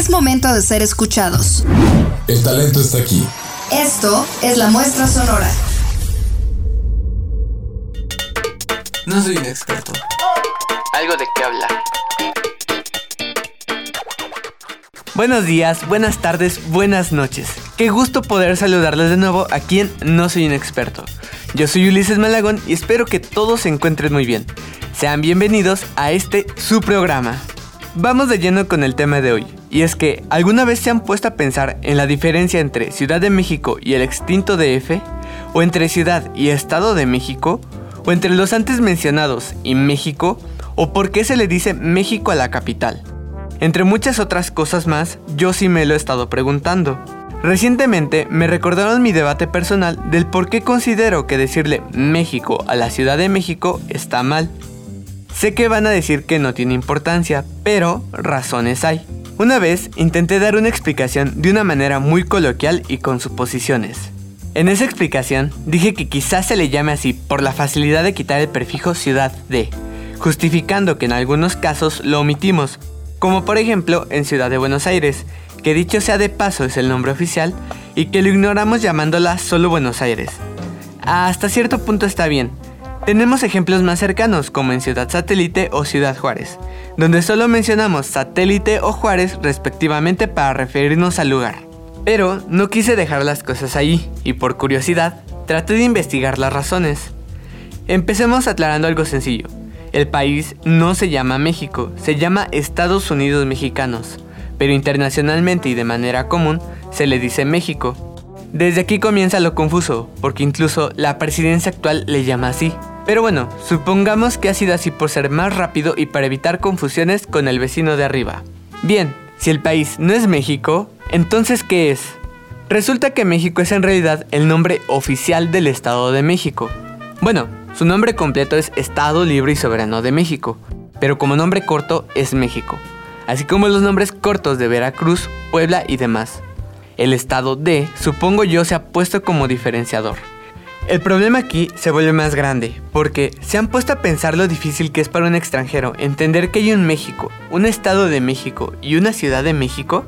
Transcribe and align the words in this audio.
Es 0.00 0.08
momento 0.08 0.50
de 0.54 0.62
ser 0.62 0.80
escuchados. 0.80 1.62
El 2.26 2.42
talento 2.42 2.80
está 2.80 2.96
aquí. 2.96 3.22
Esto 3.70 4.24
es 4.40 4.56
la 4.56 4.70
muestra 4.70 5.06
sonora. 5.06 5.46
No 9.04 9.22
soy 9.22 9.36
un 9.36 9.44
experto. 9.44 9.92
Algo 10.94 11.18
de 11.18 11.24
qué 11.36 11.44
hablar. 11.44 11.70
Buenos 15.14 15.44
días, 15.44 15.86
buenas 15.86 16.16
tardes, 16.16 16.70
buenas 16.70 17.12
noches. 17.12 17.48
Qué 17.76 17.90
gusto 17.90 18.22
poder 18.22 18.56
saludarles 18.56 19.10
de 19.10 19.18
nuevo 19.18 19.48
a 19.50 19.60
quien 19.60 19.92
No 20.00 20.30
Soy 20.30 20.46
un 20.46 20.52
Experto. 20.52 21.04
Yo 21.52 21.66
soy 21.66 21.86
Ulises 21.88 22.16
Malagón 22.16 22.58
y 22.66 22.72
espero 22.72 23.04
que 23.04 23.20
todos 23.20 23.60
se 23.60 23.68
encuentren 23.68 24.14
muy 24.14 24.24
bien. 24.24 24.46
Sean 24.98 25.20
bienvenidos 25.20 25.82
a 25.96 26.10
este 26.12 26.46
su 26.56 26.80
programa. 26.80 27.38
Vamos 27.96 28.30
de 28.30 28.38
lleno 28.38 28.66
con 28.66 28.82
el 28.82 28.94
tema 28.94 29.20
de 29.20 29.32
hoy, 29.32 29.59
y 29.70 29.82
es 29.82 29.94
que 29.94 30.24
¿alguna 30.30 30.64
vez 30.64 30.80
se 30.80 30.90
han 30.90 31.00
puesto 31.00 31.28
a 31.28 31.34
pensar 31.34 31.78
en 31.82 31.96
la 31.96 32.06
diferencia 32.06 32.58
entre 32.58 32.90
Ciudad 32.90 33.20
de 33.20 33.30
México 33.30 33.78
y 33.80 33.94
el 33.94 34.02
extinto 34.02 34.56
DF? 34.56 35.00
¿O 35.52 35.62
entre 35.62 35.88
Ciudad 35.88 36.34
y 36.34 36.48
Estado 36.48 36.94
de 36.94 37.06
México? 37.06 37.60
¿O 38.04 38.12
entre 38.12 38.30
los 38.30 38.52
antes 38.52 38.80
mencionados 38.80 39.54
y 39.62 39.76
México? 39.76 40.38
¿O 40.74 40.92
por 40.92 41.10
qué 41.12 41.22
se 41.24 41.36
le 41.36 41.46
dice 41.46 41.72
México 41.72 42.32
a 42.32 42.34
la 42.34 42.50
capital? 42.50 43.02
Entre 43.60 43.84
muchas 43.84 44.18
otras 44.18 44.50
cosas 44.50 44.86
más, 44.86 45.18
yo 45.36 45.52
sí 45.52 45.68
me 45.68 45.86
lo 45.86 45.94
he 45.94 45.96
estado 45.96 46.28
preguntando. 46.28 46.98
Recientemente 47.42 48.26
me 48.28 48.46
recordaron 48.46 49.02
mi 49.02 49.12
debate 49.12 49.46
personal 49.46 50.10
del 50.10 50.26
por 50.26 50.48
qué 50.48 50.62
considero 50.62 51.26
que 51.26 51.38
decirle 51.38 51.82
México 51.92 52.64
a 52.66 52.74
la 52.74 52.90
Ciudad 52.90 53.16
de 53.16 53.28
México 53.28 53.80
está 53.88 54.22
mal. 54.22 54.50
Sé 55.32 55.54
que 55.54 55.68
van 55.68 55.86
a 55.86 55.90
decir 55.90 56.24
que 56.24 56.38
no 56.38 56.54
tiene 56.54 56.74
importancia, 56.74 57.44
pero 57.62 58.02
razones 58.12 58.84
hay. 58.84 59.06
Una 59.40 59.58
vez 59.58 59.88
intenté 59.96 60.38
dar 60.38 60.54
una 60.54 60.68
explicación 60.68 61.40
de 61.40 61.50
una 61.50 61.64
manera 61.64 61.98
muy 61.98 62.24
coloquial 62.24 62.82
y 62.88 62.98
con 62.98 63.20
suposiciones. 63.20 63.96
En 64.52 64.68
esa 64.68 64.84
explicación 64.84 65.50
dije 65.64 65.94
que 65.94 66.10
quizás 66.10 66.48
se 66.48 66.56
le 66.56 66.68
llame 66.68 66.92
así 66.92 67.14
por 67.14 67.42
la 67.42 67.54
facilidad 67.54 68.04
de 68.04 68.12
quitar 68.12 68.42
el 68.42 68.50
prefijo 68.50 68.94
ciudad 68.94 69.32
de, 69.48 69.70
justificando 70.18 70.98
que 70.98 71.06
en 71.06 71.12
algunos 71.12 71.56
casos 71.56 72.04
lo 72.04 72.20
omitimos, 72.20 72.78
como 73.18 73.46
por 73.46 73.56
ejemplo 73.56 74.06
en 74.10 74.26
Ciudad 74.26 74.50
de 74.50 74.58
Buenos 74.58 74.86
Aires, 74.86 75.24
que 75.62 75.72
dicho 75.72 76.02
sea 76.02 76.18
de 76.18 76.28
paso 76.28 76.66
es 76.66 76.76
el 76.76 76.90
nombre 76.90 77.10
oficial, 77.10 77.54
y 77.94 78.08
que 78.08 78.20
lo 78.20 78.28
ignoramos 78.28 78.82
llamándola 78.82 79.38
solo 79.38 79.70
Buenos 79.70 80.02
Aires. 80.02 80.32
Hasta 81.00 81.48
cierto 81.48 81.82
punto 81.86 82.04
está 82.04 82.28
bien, 82.28 82.50
tenemos 83.10 83.42
ejemplos 83.42 83.82
más 83.82 83.98
cercanos 83.98 84.52
como 84.52 84.72
en 84.72 84.80
Ciudad 84.80 85.10
Satélite 85.10 85.68
o 85.72 85.84
Ciudad 85.84 86.16
Juárez, 86.16 86.60
donde 86.96 87.22
solo 87.22 87.48
mencionamos 87.48 88.06
Satélite 88.06 88.78
o 88.78 88.92
Juárez 88.92 89.36
respectivamente 89.42 90.28
para 90.28 90.52
referirnos 90.52 91.18
al 91.18 91.28
lugar. 91.28 91.56
Pero 92.04 92.40
no 92.48 92.70
quise 92.70 92.94
dejar 92.94 93.24
las 93.24 93.42
cosas 93.42 93.74
ahí 93.74 94.08
y 94.22 94.34
por 94.34 94.58
curiosidad 94.58 95.22
traté 95.48 95.74
de 95.74 95.82
investigar 95.82 96.38
las 96.38 96.52
razones. 96.52 97.10
Empecemos 97.88 98.46
aclarando 98.46 98.86
algo 98.86 99.04
sencillo. 99.04 99.48
El 99.90 100.06
país 100.06 100.54
no 100.64 100.94
se 100.94 101.08
llama 101.08 101.38
México, 101.38 101.90
se 102.00 102.14
llama 102.14 102.46
Estados 102.52 103.10
Unidos 103.10 103.44
Mexicanos, 103.44 104.20
pero 104.56 104.72
internacionalmente 104.72 105.68
y 105.68 105.74
de 105.74 105.82
manera 105.82 106.28
común 106.28 106.60
se 106.92 107.08
le 107.08 107.18
dice 107.18 107.44
México. 107.44 107.96
Desde 108.52 108.82
aquí 108.82 109.00
comienza 109.00 109.40
lo 109.40 109.56
confuso, 109.56 110.08
porque 110.20 110.44
incluso 110.44 110.90
la 110.94 111.18
presidencia 111.18 111.72
actual 111.72 112.04
le 112.06 112.22
llama 112.22 112.48
así. 112.50 112.72
Pero 113.06 113.22
bueno, 113.22 113.48
supongamos 113.66 114.38
que 114.38 114.48
ha 114.48 114.54
sido 114.54 114.74
así 114.74 114.90
por 114.90 115.10
ser 115.10 115.30
más 115.30 115.56
rápido 115.56 115.94
y 115.96 116.06
para 116.06 116.26
evitar 116.26 116.60
confusiones 116.60 117.26
con 117.26 117.48
el 117.48 117.58
vecino 117.58 117.96
de 117.96 118.04
arriba. 118.04 118.42
Bien, 118.82 119.14
si 119.38 119.50
el 119.50 119.60
país 119.60 119.98
no 119.98 120.12
es 120.12 120.26
México, 120.26 120.90
entonces 121.10 121.64
¿qué 121.64 121.90
es? 121.90 122.02
Resulta 122.68 123.10
que 123.10 123.24
México 123.24 123.62
es 123.62 123.72
en 123.72 123.82
realidad 123.82 124.26
el 124.30 124.46
nombre 124.46 124.80
oficial 124.86 125.50
del 125.50 125.66
Estado 125.66 126.12
de 126.12 126.22
México. 126.22 126.70
Bueno, 127.20 127.48
su 127.74 127.84
nombre 127.84 128.14
completo 128.14 128.56
es 128.56 128.70
Estado 128.76 129.24
Libre 129.24 129.52
y 129.52 129.56
Soberano 129.56 130.02
de 130.02 130.12
México, 130.12 130.56
pero 131.00 131.18
como 131.18 131.34
nombre 131.34 131.64
corto 131.64 132.06
es 132.14 132.32
México, 132.32 132.78
así 133.26 133.44
como 133.44 133.68
los 133.68 133.82
nombres 133.82 134.12
cortos 134.12 134.58
de 134.58 134.68
Veracruz, 134.68 135.28
Puebla 135.50 135.82
y 135.86 135.96
demás. 135.96 136.42
El 136.96 137.12
estado 137.12 137.56
de, 137.56 137.88
supongo 137.98 138.44
yo, 138.44 138.64
se 138.64 138.74
ha 138.74 138.84
puesto 138.84 139.22
como 139.22 139.48
diferenciador. 139.48 140.16
El 140.88 141.00
problema 141.00 141.38
aquí 141.38 141.70
se 141.76 141.90
vuelve 141.90 142.12
más 142.12 142.34
grande, 142.34 142.80
porque 142.92 143.32
se 143.40 143.58
han 143.58 143.68
puesto 143.68 143.92
a 143.92 144.02
pensar 144.02 144.36
lo 144.36 144.48
difícil 144.48 144.92
que 144.92 145.00
es 145.00 145.08
para 145.08 145.26
un 145.26 145.34
extranjero 145.34 145.92
entender 145.98 146.50
que 146.50 146.60
hay 146.60 146.72
un 146.72 146.86
México, 146.86 147.30
un 147.50 147.66
Estado 147.66 148.08
de 148.08 148.20
México 148.20 148.72
y 148.80 148.96
una 148.96 149.12
Ciudad 149.12 149.44
de 149.44 149.52
México. 149.52 150.04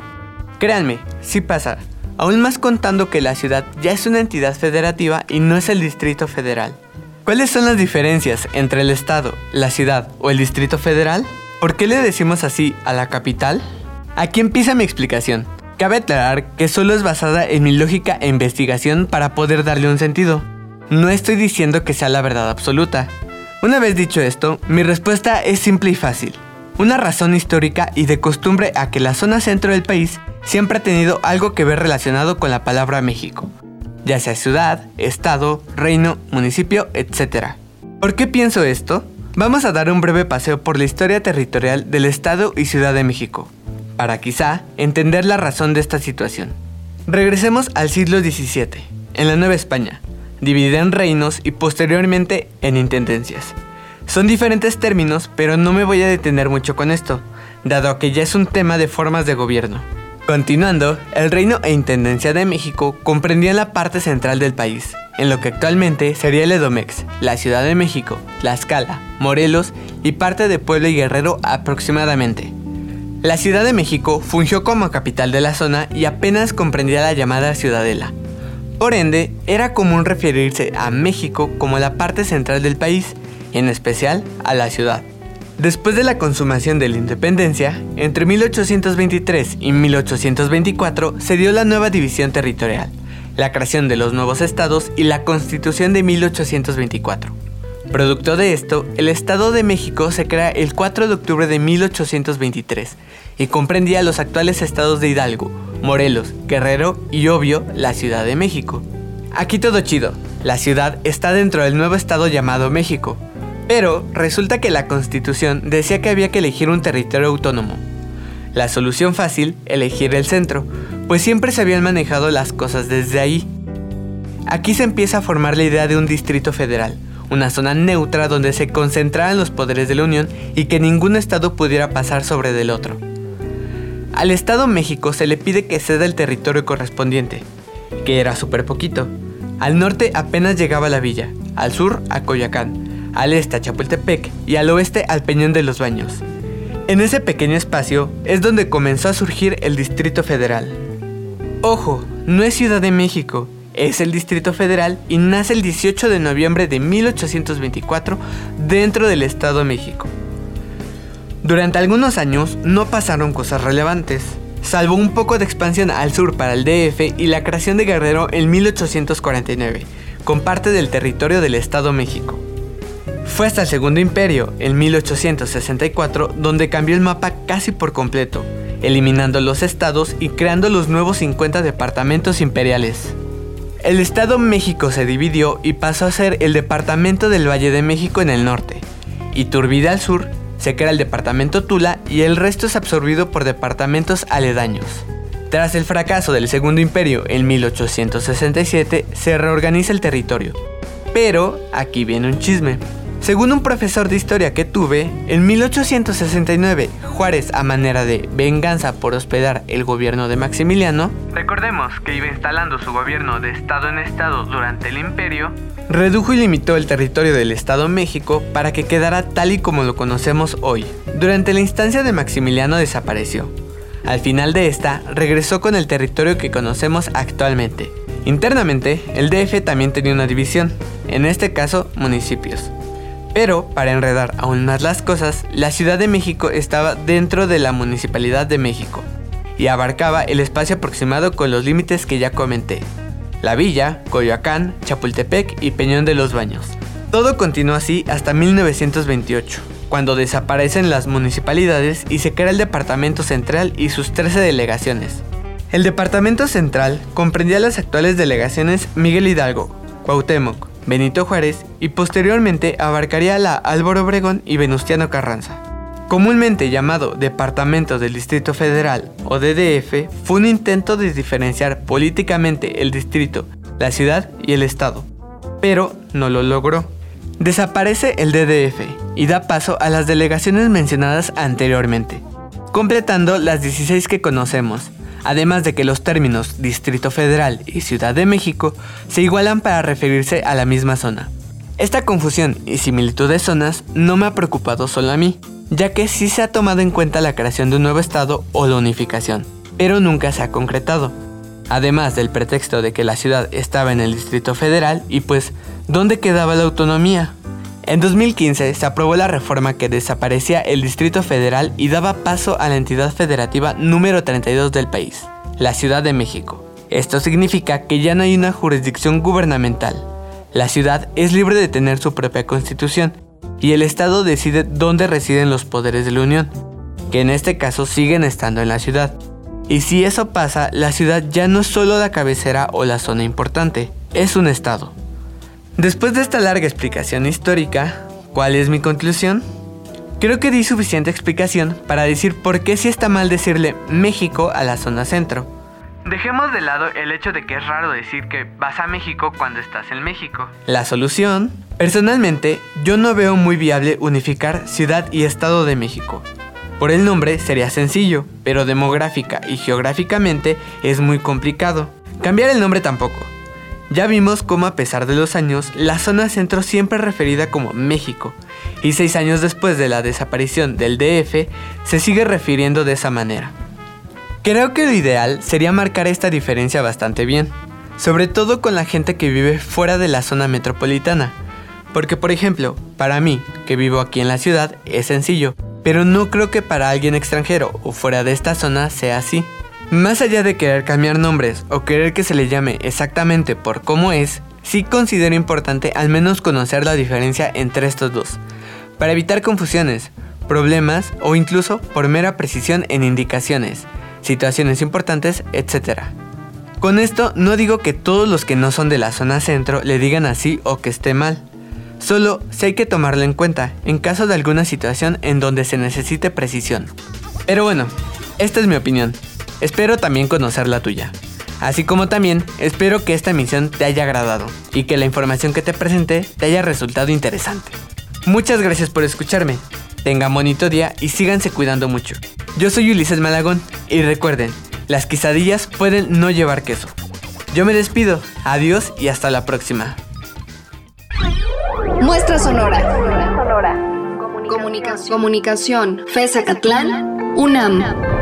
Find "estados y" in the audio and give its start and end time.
94.41-95.05, 179.63-180.29